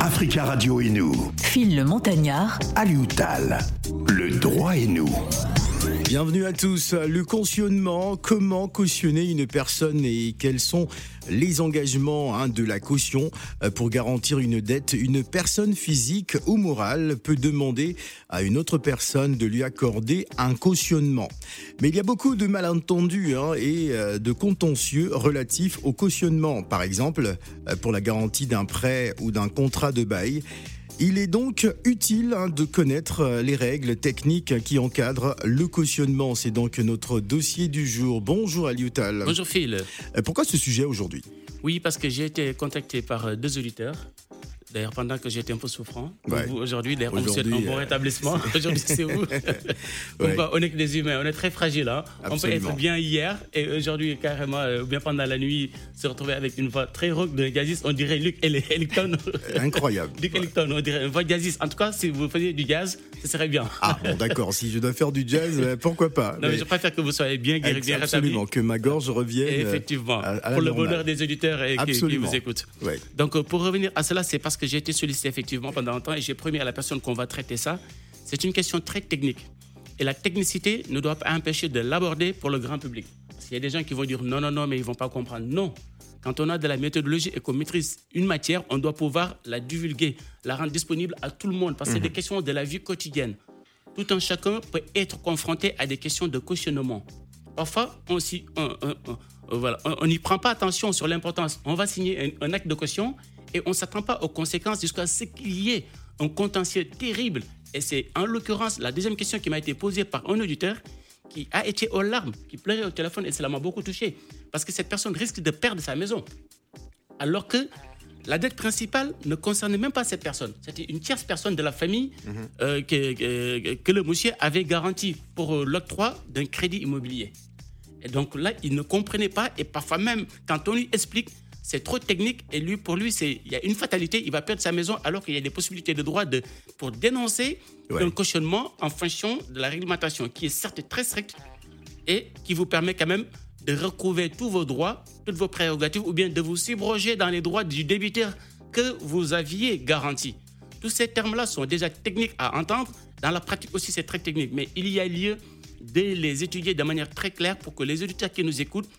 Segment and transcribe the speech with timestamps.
[0.00, 1.32] Africa Radio et nous.
[1.42, 2.58] Phil le Montagnard.
[2.76, 3.58] Alioutal.
[4.08, 5.08] Le droit et nous.
[6.06, 6.92] Bienvenue à tous.
[6.92, 10.86] Le cautionnement, comment cautionner une personne et quels sont
[11.30, 13.30] les engagements hein, de la caution
[13.62, 14.92] euh, pour garantir une dette?
[14.92, 17.96] Une personne physique ou morale peut demander
[18.28, 21.28] à une autre personne de lui accorder un cautionnement.
[21.80, 26.62] Mais il y a beaucoup de malentendus hein, et euh, de contentieux relatifs au cautionnement.
[26.62, 27.36] Par exemple,
[27.68, 30.42] euh, pour la garantie d'un prêt ou d'un contrat de bail.
[31.00, 36.36] Il est donc utile hein, de connaître euh, les règles techniques qui encadrent le cautionnement.
[36.36, 38.20] C'est donc notre dossier du jour.
[38.20, 39.24] Bonjour Alioutal.
[39.26, 39.82] Bonjour Phil.
[40.16, 41.22] Euh, pourquoi ce sujet aujourd'hui?
[41.64, 43.96] Oui, parce que j'ai été contacté par euh, deux auditeurs
[44.74, 46.12] D'ailleurs, pendant que j'étais un peu souffrant,
[46.52, 48.40] aujourd'hui, d'ailleurs, on vous souhaite un bon rétablissement.
[48.56, 49.24] aujourd'hui, c'est vous.
[50.18, 51.88] on est que des humains, on est très fragiles.
[51.88, 52.02] Hein.
[52.28, 56.32] On peut être bien hier et aujourd'hui, carrément, euh, bien pendant la nuit, se retrouver
[56.32, 57.84] avec une voix très rauque de jazziste.
[57.86, 59.12] On dirait Luc Ellington.
[59.56, 60.10] Incroyable.
[60.20, 61.62] Luc Ellington, on dirait une voix jazziste.
[61.62, 63.70] En tout cas, si vous faisiez du jazz, ce serait bien.
[63.80, 64.52] Ah, bon, d'accord.
[64.52, 67.12] si je dois faire du jazz, euh, pourquoi pas Non, mais, je préfère que vous
[67.12, 68.30] soyez bien guéri, bien rétabli.
[68.30, 69.46] Absolument, que ma gorge revienne.
[69.46, 72.66] Euh, effectivement, pour le bonheur des auditeurs et qui, qui, vous écoutent.
[73.16, 76.14] Donc, pour revenir à cela, c'est parce que j'ai été sollicité effectivement pendant un temps
[76.14, 77.78] et j'ai promis à la personne qu'on va traiter ça.
[78.24, 79.38] C'est une question très technique.
[79.98, 83.06] Et la technicité ne doit pas empêcher de l'aborder pour le grand public.
[83.28, 84.84] Parce qu'il y a des gens qui vont dire non, non, non, mais ils ne
[84.84, 85.46] vont pas comprendre.
[85.46, 85.72] Non.
[86.22, 89.60] Quand on a de la méthodologie et qu'on maîtrise une matière, on doit pouvoir la
[89.60, 91.76] divulguer, la rendre disponible à tout le monde.
[91.76, 92.14] Parce que c'est des mhm.
[92.14, 93.36] questions de la vie quotidienne.
[93.94, 97.04] Tout un chacun peut être confronté à des questions de cautionnement.
[97.54, 101.60] Parfois, on n'y prend pas attention sur l'importance.
[101.64, 103.14] On va signer un acte de caution
[103.54, 105.86] et on ne s'attend pas aux conséquences jusqu'à ce qu'il y ait
[106.20, 107.42] un contentieux terrible.
[107.72, 110.76] Et c'est en l'occurrence la deuxième question qui m'a été posée par un auditeur
[111.30, 114.16] qui a été aux larmes, qui pleurait au téléphone et cela m'a beaucoup touché.
[114.52, 116.24] Parce que cette personne risque de perdre sa maison.
[117.18, 117.68] Alors que
[118.26, 120.52] la dette principale ne concernait même pas cette personne.
[120.62, 122.34] C'était une tierce personne de la famille mhm.
[122.60, 127.32] euh, que, que, le monsieur avait garanti pour euh, l'octroi d'un crédit immobilier.
[128.02, 131.30] Et donc là, il ne comprenait pas et parfois même, quand on lui explique,
[131.64, 134.42] c'est trop technique et lui, pour lui, c'est il y a une fatalité, il va
[134.42, 136.42] perdre sa maison alors qu'il y a des possibilités de droit de,
[136.76, 137.58] pour dénoncer
[137.90, 141.34] un cautionnement en fonction de la réglementation qui est certes très stricte
[142.06, 143.24] et qui vous permet quand même
[143.64, 147.40] de recouvrir tous vos droits, toutes vos prérogatives ou bien de vous subroger dans les
[147.40, 148.34] droits du débiteur
[148.70, 150.34] que vous aviez garantis.
[150.82, 152.92] Tous ces termes-là sont déjà techniques à entendre.
[153.22, 154.50] Dans la pratique aussi, c'est très technique.
[154.52, 155.38] Mais il y a lieu
[155.80, 158.90] de les étudier de manière très claire pour que les auditeurs qui nous écoutent,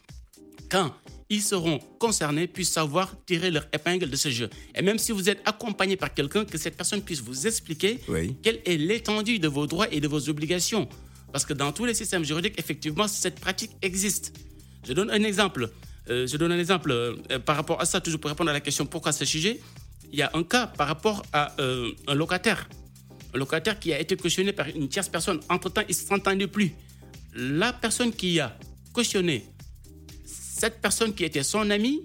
[0.68, 0.92] quand
[1.30, 4.50] ils seront concernés puissent savoir tirer leur épingle de ce jeu.
[4.76, 8.00] Et même si vous êtes accompagné par quelqu'un, que cette personne puisse vous expliquer
[8.44, 10.88] quelle est l'étendue de vos droits et de vos obligations.
[11.32, 14.34] Parce que dans tous les systèmes juridiques, effectivement, cette pratique existe.
[14.88, 15.70] Je donne un exemple.
[16.10, 18.62] Euh, je donne un exemple euh, par rapport à ça, toujours pour répondre à la
[18.62, 19.60] question pourquoi ce sujet?
[20.14, 22.70] Il y a un cas par rapport à euh, un locataire.
[23.34, 25.40] Un locataire qui a été cautionné par une tierce personne.
[25.50, 26.74] Entre-temps, il ne s'entendait plus.
[27.34, 28.58] La personne qui a
[28.94, 29.46] cautionné
[30.58, 32.02] cette personne qui était son ami,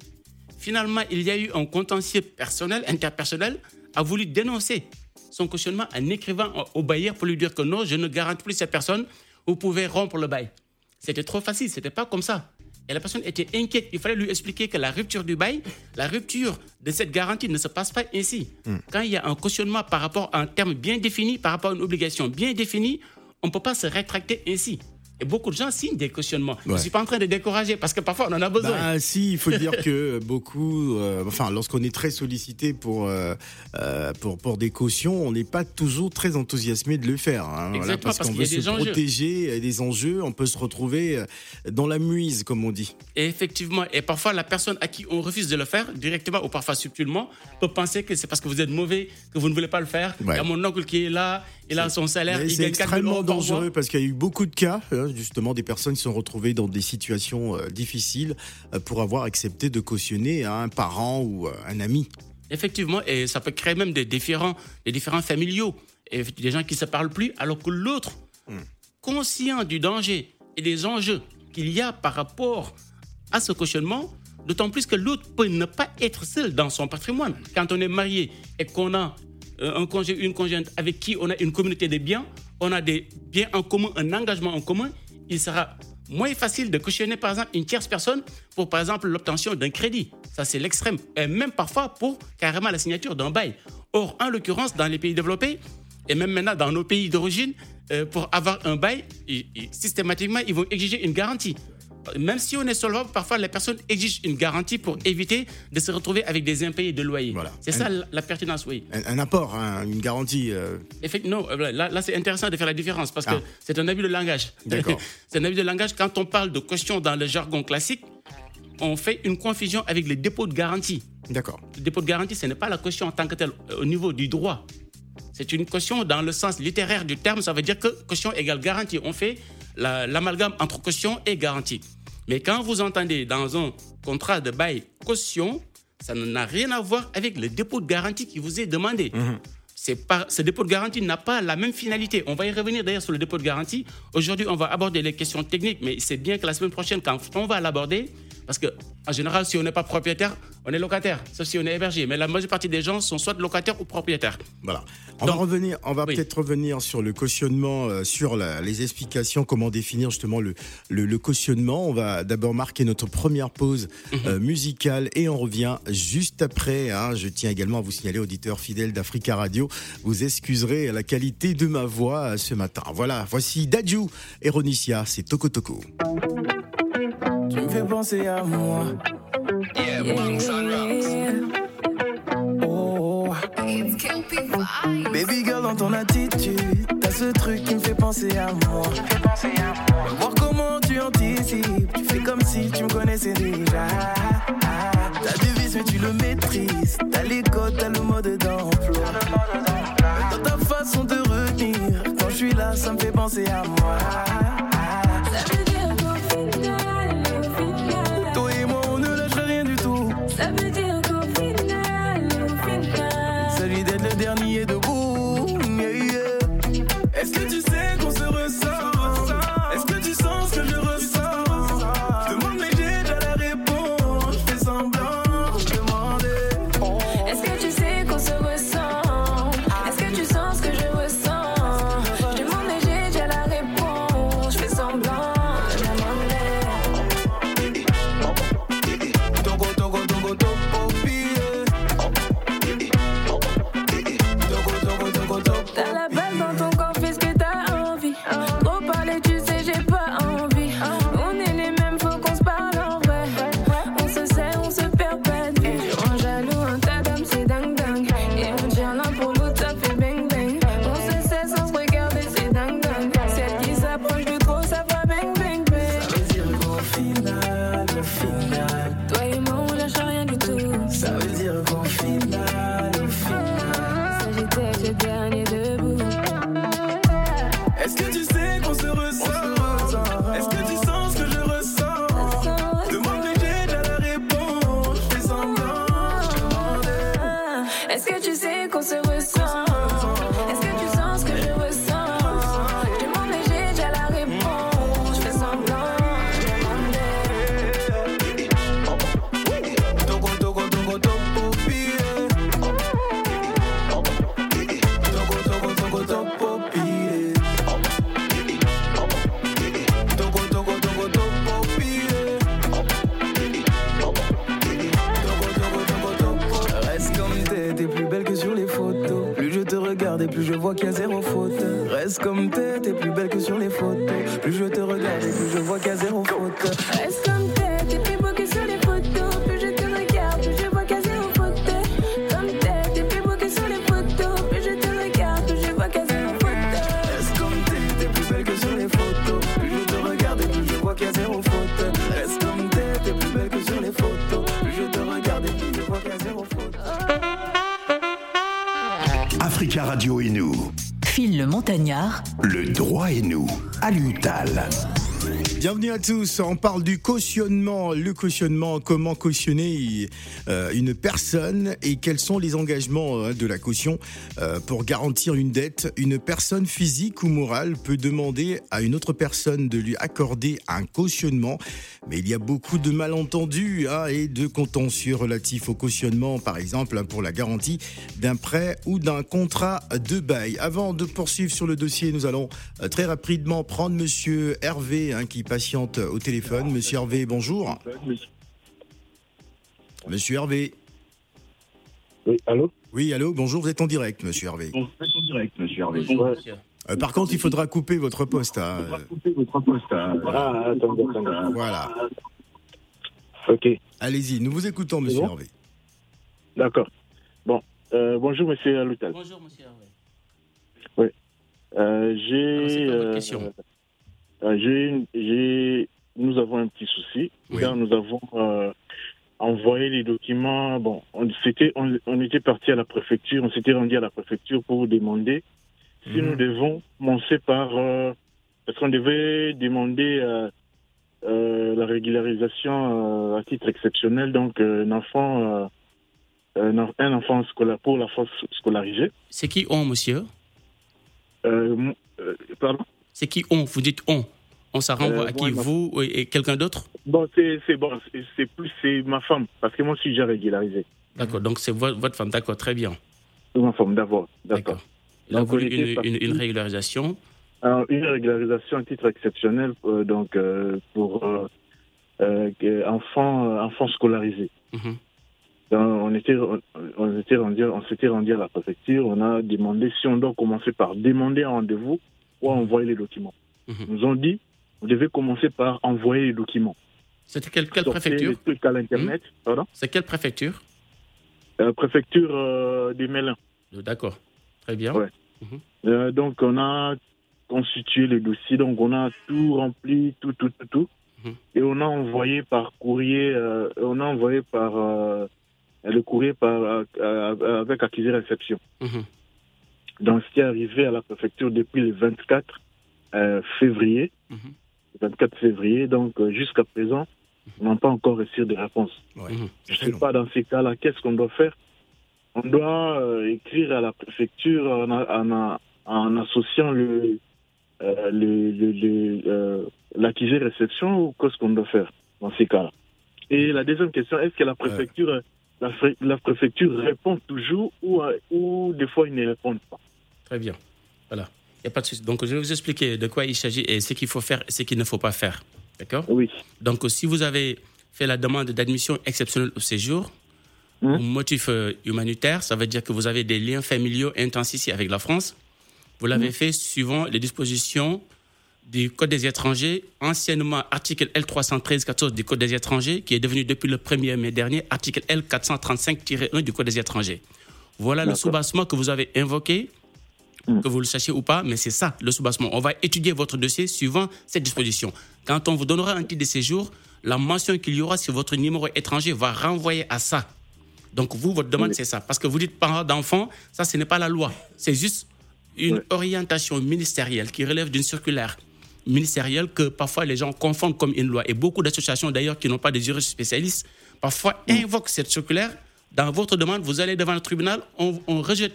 [0.58, 3.60] finalement, il y a eu un contentieux personnel, interpersonnel,
[3.94, 4.82] a voulu dénoncer
[5.30, 8.54] son cautionnement en écrivant au bailleur pour lui dire que non, je ne garantis plus
[8.54, 9.06] cette personne,
[9.46, 10.50] vous pouvez rompre le bail.
[10.98, 12.50] C'était trop facile, c'était pas comme ça.
[12.88, 13.88] Et la personne était inquiète.
[13.92, 15.62] Il fallait lui expliquer que la rupture du bail,
[15.94, 18.48] la rupture de cette garantie ne se passe pas ainsi.
[18.66, 18.78] Hmm.
[18.90, 21.70] Quand il y a un cautionnement par rapport à un terme bien défini, par rapport
[21.70, 23.00] à une obligation bien définie,
[23.44, 24.80] on ne peut pas se rétracter ainsi.
[25.20, 26.56] Et beaucoup de gens signent des cautionnements.
[26.66, 28.70] Je ne suis pas en train de décourager parce que parfois on en a besoin.
[28.70, 33.34] Bah, si, il faut dire que beaucoup, euh, enfin, lorsqu'on est très sollicité pour, euh,
[33.78, 37.44] euh, pour, pour des cautions, on n'est pas toujours très enthousiasmé de le faire.
[37.44, 41.22] Hein, Exactement, parce, qu'on veut se protéger des enjeux, on peut se retrouver
[41.70, 42.96] dans la muise, comme on dit.
[43.16, 46.48] Et effectivement, et parfois la personne à qui on refuse de le faire, directement ou
[46.48, 47.28] parfois subtilement,
[47.60, 49.86] peut penser que c'est parce que vous êtes mauvais, que vous ne voulez pas le
[49.86, 50.14] faire.
[50.20, 53.22] Il y a mon oncle qui est là, il a son salaire, il C'est extrêmement
[53.22, 56.12] dangereux parce qu'il y a eu beaucoup de cas, hein, justement, des personnes qui sont
[56.12, 58.34] retrouvées dans des situations euh, difficiles
[58.74, 62.08] euh, pour avoir accepté de cautionner un parent ou euh, un ami.
[62.50, 65.74] Effectivement, et ça peut créer même des différents, des différents familiaux,
[66.10, 68.12] et des gens qui ne se parlent plus, alors que l'autre,
[68.48, 68.58] hmm.
[69.00, 71.22] conscient du danger et des enjeux
[71.52, 72.74] qu'il y a par rapport
[73.30, 74.12] à ce cautionnement,
[74.46, 77.34] d'autant plus que l'autre peut ne pas être seul dans son patrimoine.
[77.54, 79.14] Quand on est marié et qu'on a
[79.60, 82.26] un congé, une conjointe avec qui on a une communauté de biens,
[82.60, 84.90] on a des biens en commun, un engagement en commun,
[85.28, 85.76] il sera
[86.08, 88.22] moins facile de cautionner par exemple une tierce personne
[88.56, 90.10] pour par exemple l'obtention d'un crédit.
[90.32, 90.98] Ça c'est l'extrême.
[91.16, 93.54] Et même parfois pour carrément la signature d'un bail.
[93.92, 95.58] Or, en l'occurrence, dans les pays développés,
[96.08, 97.54] et même maintenant dans nos pays d'origine,
[97.92, 99.04] euh, pour avoir un bail,
[99.72, 101.56] systématiquement, ils vont exiger une garantie.
[102.18, 105.90] Même si on est solvable, parfois les personnes exigent une garantie pour éviter de se
[105.92, 107.32] retrouver avec des impayés de loyer.
[107.32, 107.52] Voilà.
[107.60, 108.84] C'est ça la pertinence, oui.
[108.92, 110.50] Un, apport, hein, une garantie.
[110.52, 110.78] Euh...
[111.24, 113.40] non, euh, là, c'est intéressant de faire la différence parce que ah.
[113.60, 114.52] c'est un abus de langage.
[114.66, 114.98] D'accord.
[115.28, 118.02] c'est un abus de langage quand on parle de caution dans le jargon classique
[118.80, 121.02] on fait une confusion avec les dépôts de garantie.
[121.28, 121.60] D'accord.
[121.76, 123.84] Le dépôt de garantie, ce n'est pas la caution en tant que telle euh, au
[123.84, 124.66] niveau du droit.
[125.32, 127.40] C'est une caution dans le sens littéraire du terme.
[127.40, 128.98] Ça veut dire que caution égale garantie.
[129.02, 129.38] On fait
[129.76, 131.80] l'amalgame entre caution et garantie.
[132.30, 133.72] Mais quand vous entendez dans un
[134.04, 135.60] contrat de bail caution,
[136.00, 139.10] ça n'a rien à voir avec le dépôt de garantie qui vous est demandé.
[139.12, 139.40] Mhm.
[140.06, 142.22] Pas, ce dépôt de garantie n'a pas la même finalité.
[142.28, 143.84] On va y revenir d'ailleurs sur le dépôt de garantie.
[144.14, 147.18] Aujourd'hui, on va aborder les questions techniques, mais c'est bien que la semaine prochaine, quand
[147.34, 148.08] on va l'aborder,
[148.50, 151.76] parce qu'en général, si on n'est pas propriétaire, on est locataire, sauf si on est
[151.76, 152.08] hébergé.
[152.08, 154.40] Mais la majeure partie des gens sont soit locataires ou propriétaires.
[154.64, 154.84] Voilà.
[155.20, 159.70] On va revenir, on va peut-être revenir sur le cautionnement, euh, sur les explications, comment
[159.70, 160.54] définir justement le,
[160.88, 161.86] le, cautionnement.
[161.86, 164.18] On va d'abord marquer notre première pause mhm.
[164.26, 166.90] euh, musicale et on revient juste après.
[166.90, 167.14] Hein.
[167.14, 169.68] Je tiens également à vous signaler, auditeur fidèle d'Africa Radio,
[170.02, 172.82] vous excuserez la qualité de ma voix euh, ce matin.
[172.94, 174.06] Voilà, voici Dadju
[174.42, 175.80] et Ronicia, c'est Toko Toko.
[177.50, 178.84] Tu me fais penser à moi.
[179.74, 180.02] Yeah,
[182.62, 183.34] Oh.
[185.12, 188.82] Baby girl, dans ton attitude, t'as ce truc qui me fait penser à moi.
[190.18, 193.86] Voir comment tu anticipes, tu fais comme si tu me connaissais déjà.
[195.22, 196.98] T'as du vice, mais tu le maîtrises.
[197.10, 199.04] T'as les codes, t'as le mode d'emploi.
[200.30, 203.98] Dans ta façon de retenir, quand je suis là, ça me fait penser à moi.
[354.50, 354.99] Alan.
[355.60, 356.40] Bienvenue à tous.
[356.40, 357.92] On parle du cautionnement.
[357.92, 360.08] Le cautionnement, comment cautionner
[360.48, 363.98] euh, une personne et quels sont les engagements euh, de la caution
[364.38, 365.92] euh, pour garantir une dette?
[365.98, 370.86] Une personne physique ou morale peut demander à une autre personne de lui accorder un
[370.86, 371.58] cautionnement,
[372.08, 376.56] mais il y a beaucoup de malentendus hein, et de contentieux relatifs au cautionnement, par
[376.56, 377.78] exemple hein, pour la garantie
[378.16, 380.56] d'un prêt ou d'un contrat de bail.
[380.58, 382.48] Avant de poursuivre sur le dossier, nous allons
[382.90, 386.70] très rapidement prendre Monsieur Hervé hein, qui patiente au téléphone.
[386.70, 387.78] Monsieur Hervé, bonjour.
[390.08, 390.74] Monsieur Hervé.
[392.26, 394.70] Oui, allô Oui, allô, bonjour, vous êtes en direct, monsieur Hervé.
[394.72, 396.06] Vous êtes en direct, monsieur Hervé.
[396.88, 398.58] Euh, par contre, il faudra couper votre poste.
[398.58, 398.78] Hein.
[398.80, 399.92] Il faudra couper votre poste.
[399.92, 400.20] Hein.
[400.26, 400.74] Ah.
[401.52, 401.90] Voilà.
[403.48, 403.68] Ok.
[404.00, 405.46] Allez-y, nous vous écoutons, monsieur Hervé.
[406.56, 406.88] D'accord.
[407.46, 407.62] Bon,
[407.92, 409.12] euh, bonjour, monsieur Aloutal.
[409.12, 409.86] Bonjour, monsieur Hervé.
[410.96, 411.06] Oui.
[411.78, 413.60] Euh, j'ai.
[414.42, 415.88] Euh, j'ai.
[416.16, 417.30] Nous avons un petit souci.
[417.50, 418.20] Nous avons
[419.38, 420.78] envoyé les documents.
[420.80, 424.62] Bon, on, était, on, était parti à la préfecture, on s'était rendu à la préfecture
[424.64, 425.42] pour demander
[426.04, 426.36] si nous mhm.
[426.36, 427.70] devons commencer par.
[428.66, 430.20] parce qu'on devait demander
[431.22, 435.70] euh, la régularisation euh, à titre exceptionnel, donc euh, un enfant,
[436.56, 439.12] un enfant scolaire pour la force scolarisée.
[439.28, 440.22] C'est qui on, monsieur?
[441.42, 442.84] Pardon?
[443.12, 443.64] C'est qui on?
[443.64, 444.24] Vous dites on
[444.72, 445.50] on s'en renvoie à qui?
[445.50, 446.86] Vous et quelqu'un d'autre?
[447.06, 448.00] Bon, c'est bon,
[448.36, 450.84] c'est plus c'est ma femme parce que moi aussi j'ai régularisé.
[451.16, 452.92] D'accord, donc c'est votre, femme, d'accord, très bien.
[453.56, 454.80] Ma femme, d'abord, d'accord.
[455.30, 457.16] Donc, une, une, régularisation?
[457.62, 461.24] Alors, une régularisation à titre exceptionnel euh, donc euh, pour
[462.20, 464.50] euh, enfants enfants scolarisés.
[464.72, 464.96] Mhm.
[465.72, 466.36] on était
[466.96, 469.06] on était rendu on s'était rendu à la préfecture.
[469.06, 471.98] On a demandé si on doit commencer par demander un rendez-vous
[472.40, 473.34] ou envoyer les documents.
[473.68, 473.76] Mhm.
[473.80, 474.40] Ils nous ont dit
[474.80, 476.76] vous devez commencer par envoyer les documents.
[477.24, 478.32] C'était quelle, quelle préfecture.
[478.46, 479.18] Mhm.
[479.72, 480.62] C'est quelle préfecture
[481.76, 483.36] Préfecture des Mélins.
[483.72, 484.18] D'accord.
[484.62, 484.94] Très bien.
[484.94, 486.12] Ouais.
[486.12, 486.96] donc on a
[487.50, 488.56] constitué le dossier.
[488.56, 490.88] Donc, on a tout rempli, tout, tout, tout, tout.
[491.24, 491.34] Mhm.
[491.56, 495.26] Et on a envoyé par courrier, euh, on a envoyé par euh,
[495.84, 498.58] le courrier par, euh, avec accusé réception.
[500.00, 500.06] Mhm.
[500.06, 502.60] Donc, ce qui est arrivé à la préfecture depuis le 24
[503.58, 504.12] février.
[504.30, 504.52] Le mhm.
[505.00, 507.06] 24 février, donc jusqu'à présent,
[507.60, 508.90] on n'a pas encore reçu de réponse.
[509.16, 511.56] Je ne sais pas dans ces cas-là, qu'est-ce qu'on doit faire?
[512.34, 517.18] On doit écrire à la préfecture en, en associant le,
[517.82, 518.10] euh,
[519.26, 522.70] euh, l'accusé réception ou qu'est-ce qu'on doit faire dans ces cas-là?
[523.30, 525.22] Et la deuxième question, est-ce que la préfecture,
[525.60, 529.78] la, préfecture répond toujours ou, euh, ou des fois ils ne répondent pas?
[530.30, 530.54] Très bien.
[531.08, 531.28] Voilà.
[531.58, 532.02] Il n'y a pas de souci.
[532.02, 534.52] Donc, je vais vous expliquer de quoi il s'agit et ce qu'il faut faire et
[534.52, 535.42] ce qu'il ne faut pas faire.
[535.78, 536.04] D'accord?
[536.08, 536.30] Oui.
[536.60, 537.58] Donc, si vous avez
[537.92, 540.10] fait la demande d'admission exceptionnelle au séjour,
[540.82, 540.98] hum?
[541.02, 541.50] motif
[541.84, 545.34] humanitaire, ça veut dire que vous avez des liens familiaux intenses ici avec la France.
[545.98, 546.32] Vous l'avez mm.
[546.32, 548.00] fait suivant les dispositions
[548.70, 553.68] du Code des étrangers, anciennement article L313-14 du Code des étrangers, qui est devenu depuis
[553.68, 557.20] le 1er mai dernier article L435-1 du Code des étrangers.
[557.80, 559.70] Voilà le soubassement que vous avez invoqué.
[560.62, 562.50] Que vous le sachiez ou pas, mais c'est ça le soubassement.
[562.52, 564.92] On va étudier votre dossier suivant cette disposition.
[565.24, 566.70] Quand on vous donnera un titre de séjour,
[567.02, 570.28] la mention qu'il y aura sur votre numéro étranger va renvoyer à ça.
[570.92, 572.00] Donc vous, votre demande, c'est ça.
[572.00, 574.32] Parce que vous dites parents d'enfants, ça, ce n'est pas la loi.
[574.56, 575.06] C'est juste
[575.56, 578.36] une orientation ministérielle qui relève d'une circulaire
[578.86, 581.22] ministérielle que parfois les gens confondent comme une loi.
[581.26, 583.66] Et beaucoup d'associations d'ailleurs qui n'ont pas des juristes spécialistes,
[584.00, 584.52] parfois mm.
[584.64, 585.56] invoquent cette circulaire.
[585.92, 588.52] Dans votre demande, vous allez devant le tribunal, on, rejette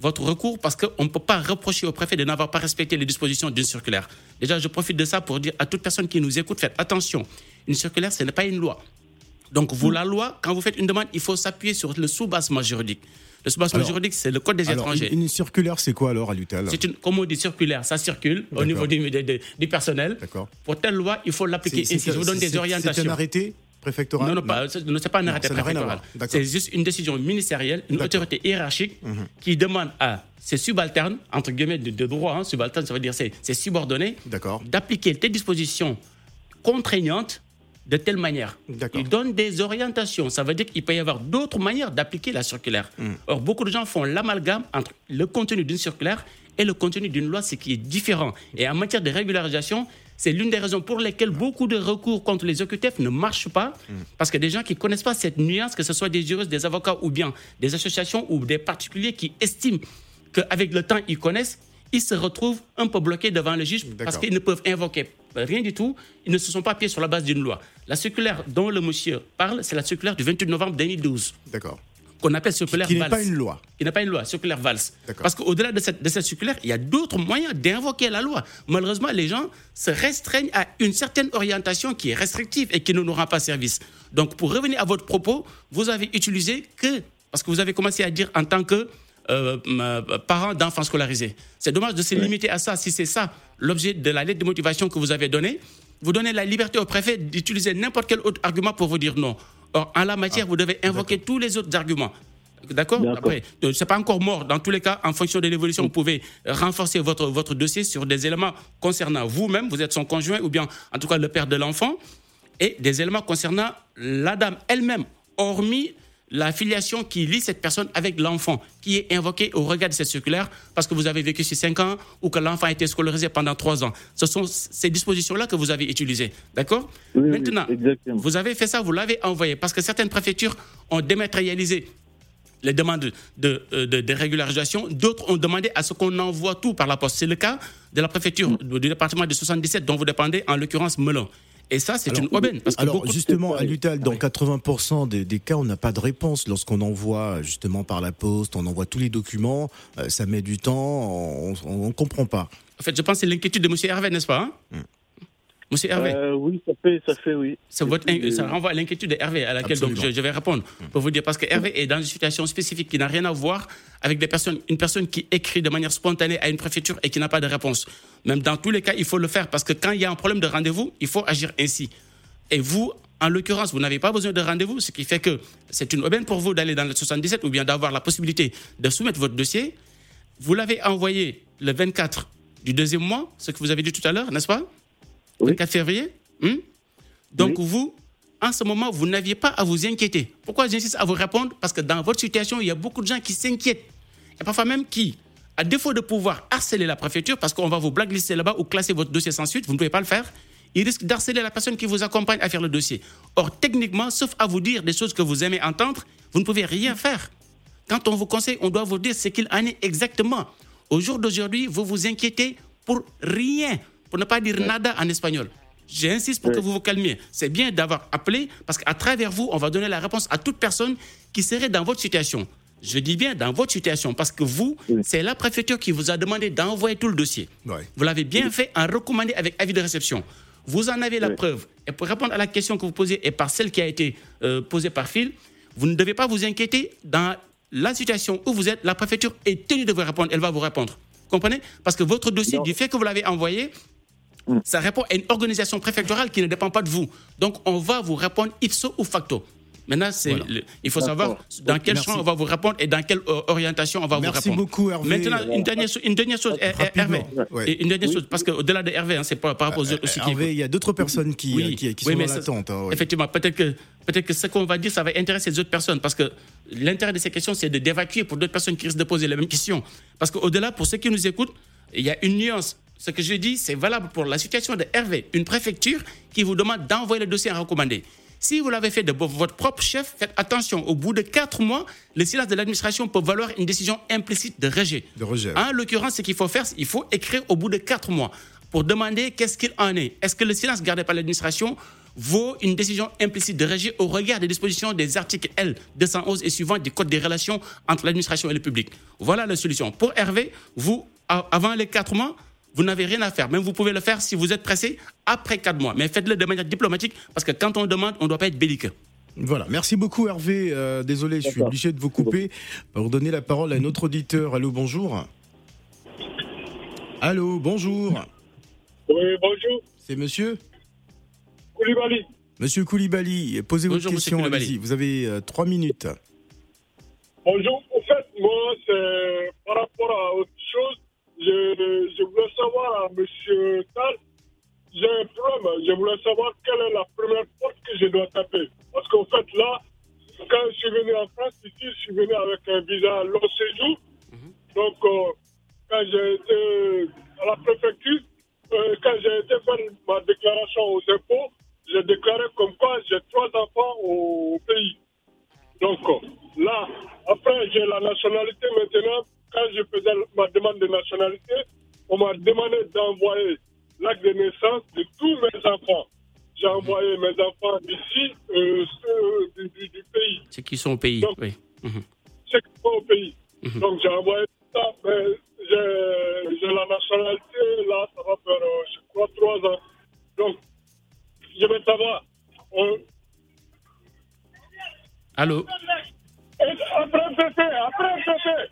[0.00, 3.06] votre recours parce qu'on ne peut pas reprocher au préfet de n'avoir pas respecté les
[3.06, 4.08] dispositions d'une circulaire.
[4.40, 7.26] Déjà, je profite de ça pour dire à toute personne qui nous écoute, faites attention.
[7.66, 8.82] Une circulaire, ce n'est pas une loi.
[9.52, 9.94] Donc, vous, mm.
[9.94, 13.00] la loi, quand vous faites une demande, il faut s'appuyer sur le sous-bassement juridique.
[13.44, 15.12] Le soubassement juridique, c'est le code des étrangers.
[15.12, 18.44] Une, circulaire, c'est quoi alors à l'UTAL C'est une, comme on dit circulaire, ça circule
[18.54, 20.18] au niveau du, du, personnel.
[20.64, 21.98] Pour telle loi, il faut l'appliquer ainsi.
[21.98, 23.02] Je vous donne des orientations.
[23.04, 26.00] C'est un arrêté préfectoral Non, non, ce n'est pas un arrêté préfectoral.
[26.28, 29.26] C'est juste une décision ministérielle, une autorité hiérarchique mhm.
[29.40, 33.32] qui demande à ses subalternes, entre guillemets de, droit, hein, subalterne, ça veut dire ses,
[33.42, 34.16] ses subordonnés,
[34.64, 35.96] d'appliquer telle disposition
[36.62, 37.42] contraignante
[37.86, 38.58] de telle manière.
[38.94, 40.28] Il donne des orientations.
[40.28, 42.90] Ça veut dire qu'il peut y avoir d'autres manières d'appliquer la circulaire.
[42.98, 43.14] Hmm.
[43.26, 46.24] Or, beaucoup de gens font l'amalgame entre le contenu d'une circulaire
[46.58, 48.34] et le contenu d'une loi, ce qui est différent.
[48.56, 49.86] Et en matière de régularisation,
[50.18, 53.72] c'est l'une des raisons pour lesquelles beaucoup de recours contre les OQTF ne marchent pas,
[54.18, 56.50] parce que des gens qui ne connaissent pas cette nuance, que ce soit des juristes,
[56.50, 59.78] des avocats ou bien des associations ou des particuliers qui estiment
[60.32, 61.58] qu'avec le temps, ils connaissent,
[61.92, 65.62] ils se retrouvent un peu bloqués devant le juge parce qu'ils ne peuvent invoquer rien
[65.62, 65.96] du tout.
[66.26, 67.60] Ils ne se sont pas appuyés sur la base d'une loi.
[67.86, 71.34] La circulaire dont le monsieur parle, c'est la circulaire du 28 novembre 2012.
[71.46, 71.78] D'accord.
[72.20, 73.60] Qu'on appelle circulaire Qui n'est pas une loi.
[73.78, 74.92] Qui n'est pas une loi, circulaire VALS.
[75.22, 78.44] Parce qu'au-delà de cette, de cette circulaire, il y a d'autres moyens d'invoquer la loi.
[78.66, 83.02] Malheureusement, les gens se restreignent à une certaine orientation qui est restrictive et qui ne
[83.02, 83.78] nous rend pas service.
[84.12, 88.02] Donc, pour revenir à votre propos, vous avez utilisé que, parce que vous avez commencé
[88.02, 88.88] à dire en tant que
[89.30, 89.58] euh,
[90.26, 91.36] parents d'enfants scolarisés.
[91.58, 92.76] C'est dommage de se limiter à ça.
[92.76, 95.60] Si c'est ça l'objet de la lettre de motivation que vous avez donnée,
[96.00, 99.36] vous donnez la liberté au préfet d'utiliser n'importe quel autre argument pour vous dire non.
[99.74, 102.12] Or, en la matière, ah, vous devez invoquer tous les autres arguments.
[102.70, 104.44] D'accord Après, c'est pas encore mort.
[104.44, 108.04] Dans tous les cas, en fonction de l'évolution, vous pouvez renforcer votre, votre dossier sur
[108.04, 111.46] des éléments concernant vous-même, vous êtes son conjoint ou bien en tout cas le père
[111.46, 111.96] de l'enfant,
[112.60, 115.04] et des éléments concernant la dame elle-même,
[115.36, 115.94] hormis
[116.30, 120.06] la filiation qui lie cette personne avec l'enfant, qui est invoquée au regard de cette
[120.08, 123.28] circulaire parce que vous avez vécu sur 5 ans ou que l'enfant a été scolarisé
[123.28, 123.92] pendant 3 ans.
[124.14, 126.32] Ce sont ces dispositions-là que vous avez utilisées.
[126.54, 126.90] D'accord?
[127.14, 127.66] Maintenant,
[128.06, 130.56] vous avez fait ça, vous l'avez envoyé parce que certaines préfectures
[130.90, 131.88] ont dématérialisé
[132.62, 134.88] les demandes de, euh, de, régularisation.
[134.88, 137.16] D'autres ont demandé à ce qu'on envoie tout par la poste.
[137.16, 137.58] C'est le cas
[137.92, 141.28] de la préfecture du département de 77 dont vous dépendez, en l'occurrence Melun.
[141.70, 142.60] Et ça, c'est une aubaine.
[142.60, 146.48] Parce alors, justement, à l'UTAL, dans 80% des, cas, on n'a pas de réponse.
[146.48, 150.56] Lorsqu'on envoie, justement, par la poste, on envoie tous les documents, euh, ça met du
[150.56, 152.48] temps, on ne comprend pas.
[152.80, 153.76] En fait, je pense que c'est l'inquiétude de M.
[153.84, 154.52] Hervé, n'est-ce pas hein?
[154.72, 154.82] Hum.
[155.70, 157.58] Monsieur Hervé euh, Oui, ça fait, ça fait oui.
[157.68, 157.84] Ça,
[158.46, 160.62] renvoie à l'inquiétude de Hervé, à laquelle donc, je, vais répondre.
[160.92, 163.32] Pour vous dire, parce que Hervé est dans une situation spécifique qui n'a rien à
[163.32, 163.68] voir
[164.00, 167.20] avec des personnes, une personne qui écrit de manière spontanée à une préfecture et qui
[167.20, 167.86] n'a pas de réponse.
[168.24, 170.10] Même dans tous les cas, il faut le faire parce que quand il y a
[170.10, 171.90] un problème de rendez-vous, il faut agir ainsi.
[172.50, 175.92] Et vous, en l'occurrence, vous n'avez pas besoin de rendez-vous, ce qui fait que c'est
[175.92, 179.20] une aubaine pour vous d'aller dans le 77 ou bien d'avoir la possibilité de soumettre
[179.20, 179.74] votre dossier.
[180.40, 182.28] Vous l'avez envoyé le 24
[182.64, 184.62] du deuxième mois, ce que vous avez dit tout à l'heure, n'est-ce pas?
[185.44, 186.12] Le 4 février.
[186.40, 186.56] Hmm?
[187.32, 187.94] Donc vous,
[188.40, 190.32] en ce moment, vous n'aviez pas à vous inquiéter.
[190.44, 191.54] Pourquoi j'insiste à vous répondre?
[191.60, 193.84] Parce que dans votre situation, il y a beaucoup de gens qui s'inquiètent.
[194.40, 195.18] Et parfois même qui,
[195.56, 198.92] à défaut de pouvoir harceler la préfecture, parce qu'on va vous blacklister là-bas ou classer
[198.92, 200.32] votre dossier sans suite, vous ne pouvez pas le faire,
[200.74, 203.00] ils risquent d'harceler la personne qui vous accompagne à faire le dossier.
[203.34, 206.64] Or, techniquement, sauf à vous dire des choses que vous aimez entendre, vous ne pouvez
[206.64, 207.30] rien faire.
[207.88, 210.46] Quand on vous conseille, on doit vous dire ce qu'il en est exactement.
[210.90, 213.78] Au jour d'aujourd'hui, vous vous inquiétez pour rien
[214.10, 215.48] pour ne pas dire nada en espagnol.
[215.86, 217.18] J'insiste pour que vous vous calmiez.
[217.32, 220.58] C'est bien d'avoir appelé parce qu'à travers vous, on va donner la réponse à toute
[220.58, 220.96] personne
[221.32, 222.46] qui serait dans votre situation.
[222.82, 226.16] Je dis bien dans votre situation parce que vous, c'est la préfecture qui vous a
[226.16, 227.48] demandé d'envoyer tout le dossier.
[227.96, 230.22] Vous l'avez bien fait en recommandé avec avis de réception.
[230.66, 231.66] Vous en avez la preuve.
[231.86, 234.14] Et pour répondre à la question que vous posez et par celle qui a été
[234.42, 235.32] euh, posée par Phil,
[235.74, 236.90] vous ne devez pas vous inquiéter.
[237.02, 237.34] Dans
[237.72, 240.28] la situation où vous êtes, la préfecture est tenue de vous répondre.
[240.30, 240.98] Elle va vous répondre.
[241.30, 241.62] Comprenez?
[241.82, 243.70] Parce que votre dossier, du fait que vous l'avez envoyé.
[244.64, 247.08] Ça répond à une organisation préfectorale qui ne dépend pas de vous.
[247.38, 249.44] Donc, on va vous répondre ipso ou facto.
[249.88, 250.36] Maintenant, c'est
[250.84, 254.04] il faut savoir dans quel champ on va vous répondre et dans quelle euh, orientation
[254.04, 254.34] on va vous répondre.
[254.34, 255.08] Merci beaucoup, Hervé.
[255.08, 257.22] Maintenant, une dernière, une dernière chose, Hervé.
[257.80, 260.58] Une dernière chose, parce qu'au-delà de Hervé, hein, c'est par, rapport aux autres Hervé, il
[260.58, 262.70] y a d'autres personnes qui, qui, qui sont dans l'attente.
[262.70, 265.70] Hein, effectivement, peut-être que, peut que ce qu'on va dire, ça va intéresser les autres
[265.70, 266.30] personnes, parce que
[266.70, 269.36] l'intérêt de ces questions, c'est de d'évacuer pour d'autres personnes qui risquent de poser les
[269.36, 269.82] mêmes questions.
[270.18, 271.54] Parce qu'au-delà, pour ceux qui nous écoutent,
[271.94, 274.84] il y a une nuance ce que je dis, c'est valable pour la situation de
[274.92, 276.00] Hervé, une préfecture
[276.32, 278.02] qui vous demande d'envoyer le dossier à recommander.
[278.40, 280.86] Si vous l'avez fait de votre propre chef, faites attention.
[280.86, 284.68] Au bout de quatre mois, le silence de l'administration peut valoir une décision implicite de
[284.68, 285.04] rejet.
[285.16, 285.52] De rejet.
[285.56, 288.30] En l'occurrence, ce qu'il faut faire, il faut écrire au bout de quatre mois
[288.70, 290.16] pour demander qu'est-ce qu'il en est.
[290.22, 291.76] Est-ce que le silence gardé par l'administration
[292.16, 296.50] vaut une décision implicite de rejet au regard des dispositions des articles L 211 et
[296.50, 298.90] suivants du Code des relations entre l'administration et le public?
[299.18, 299.90] Voilà la solution.
[299.90, 302.36] Pour Hervé, vous, avant les quatre mois,
[302.74, 303.48] vous n'avez rien à faire.
[303.50, 305.94] Même vous pouvez le faire si vous êtes pressé après quatre mois.
[305.96, 308.58] Mais faites-le de manière diplomatique parce que quand on demande, on ne doit pas être
[308.58, 308.92] belliqueux.
[309.36, 310.70] Voilà, merci beaucoup Hervé.
[310.72, 312.50] Euh, désolé, je suis obligé de vous couper
[312.92, 314.54] pour donner la parole à notre auditeur.
[314.54, 315.24] Allô, bonjour.
[317.20, 318.12] Allô, bonjour.
[319.08, 319.82] Oui, bonjour.
[319.96, 320.58] C'est monsieur?
[321.74, 322.24] Koulibaly.
[322.58, 324.78] Monsieur Koulibaly, posez votre question, allez-y.
[324.78, 326.08] Vous avez euh, trois minutes.
[327.44, 327.82] Bonjour.
[327.96, 330.96] En fait, moi, c'est par rapport à autre chose
[331.40, 333.84] je, je voulais savoir à M.
[333.94, 334.14] Tal,
[334.92, 335.84] j'ai un problème.
[335.86, 338.68] Je voulais savoir quelle est la première porte que je dois taper.
[338.92, 339.80] Parce qu'en fait, là,
[340.48, 343.96] quand je suis venu en France, ici, je suis venu avec un visa long séjour.
[344.32, 344.52] Mhm.
[344.74, 345.32] Donc, euh,
[345.90, 348.20] quand j'ai été à la préfecture,
[348.72, 351.52] euh, quand j'ai été faire ma déclaration aux impôts,
[351.90, 354.98] j'ai déclaré comme quoi j'ai trois enfants au pays.
[355.80, 356.00] Donc,
[356.56, 356.88] là,
[357.28, 361.54] après, j'ai la nationalité maintenant quand je faisais ma demande de nationalité,
[362.08, 363.58] on m'a demandé d'envoyer
[364.00, 366.06] l'acte de naissance de tous mes enfants.
[366.56, 368.84] J'ai envoyé mes enfants d'ici, euh,
[369.56, 370.40] du, du, pays.
[370.50, 371.54] Ceux qui sont au pays, oui.
[371.82, 372.02] Mhm.
[372.46, 373.36] Ceux qui sont au pays.
[373.62, 373.80] Mhm.
[373.80, 375.24] Donc j'ai envoyé ça, mais
[375.68, 379.80] j'ai la nationalité, là, ça va faire, euh, je crois, trois ans.
[380.36, 380.56] Donc,
[381.58, 382.24] je vais savoir.
[385.36, 385.64] Allô?
[386.60, 388.08] Après,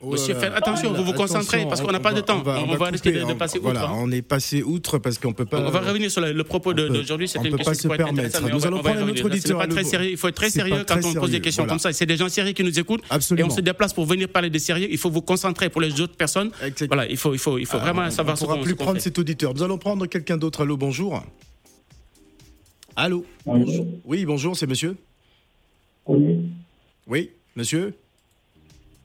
[0.02, 2.38] Monsieur, faites attention, vous vous concentrez parce qu'on n'a pas de temps.
[2.38, 3.70] On va, risquer de, passer outre.
[3.70, 5.60] Voilà, on est passé outre parce qu'on peut pas.
[5.60, 7.28] On va revenir sur le, propos d'aujourd'hui.
[7.28, 8.42] C'était une question qui permettre.
[8.48, 9.62] Nous allons prendre notre auditeur.
[10.02, 11.92] Il faut être très sérieux quand on pose des questions comme ça.
[11.92, 13.02] C'est des gens sérieux qui nous écoutent.
[13.36, 14.88] Et on se déplace pour venir parler des sérieux.
[14.90, 16.50] Il faut vous concentrer pour les autres personnes.
[16.88, 18.76] Voilà, il faut, il faut, il faut vraiment savoir ce qu'on On ne pourra plus
[18.76, 19.54] prendre cet auditeur.
[19.54, 20.62] Nous allons prendre quelqu'un d'autre.
[20.62, 21.22] Allô, bonjour.
[22.96, 23.24] Allô.
[24.04, 24.96] Oui, bonjour, c'est monsieur.
[26.06, 26.48] Oui.
[27.08, 27.94] Oui, monsieur.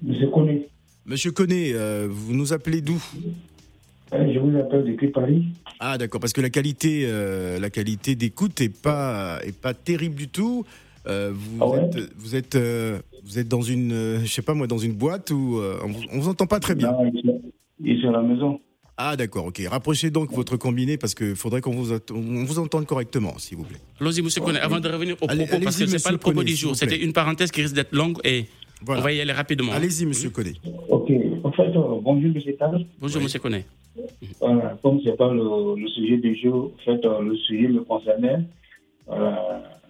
[0.03, 0.67] Monsieur Conné.
[1.05, 3.01] Monsieur Conné, euh, vous nous appelez d'où
[4.13, 5.45] euh, Je vous appelle depuis Paris.
[5.79, 10.15] Ah d'accord, parce que la qualité, euh, la qualité d'écoute est pas, est pas terrible
[10.15, 10.65] du tout.
[11.05, 12.57] vous, ah êtes, vous êtes,
[13.23, 15.59] vous êtes dans une, je sais pas moi, dans une boîte où
[16.11, 16.91] on, vous entend pas très bien.
[16.91, 17.11] Non,
[17.79, 18.59] il est à la maison.
[19.03, 19.59] Ah d'accord, ok.
[19.67, 21.97] Rapprochez donc votre combiné parce qu'il faudrait qu'on vous,
[22.45, 23.79] vous entende correctement, s'il vous plaît.
[23.99, 25.33] Allons-y, monsieur Conné, avant de revenir au propos,
[25.63, 27.93] parce que ce n'est pas le propos du jour, c'était une parenthèse qui risque d'être
[27.93, 28.45] longue et
[28.87, 29.71] on va y aller rapidement.
[29.71, 30.53] Allez-y, monsieur Conné.
[30.89, 31.11] Ok.
[31.43, 32.85] En fait, euh, bonjour, monsieur Tal.
[32.99, 33.65] Bonjour, monsieur Conné.
[34.39, 37.81] Voilà, comme ce n'est pas le, sujet du jour, en fait, euh, le sujet me
[37.81, 38.41] concernait.
[39.07, 39.80] Voilà,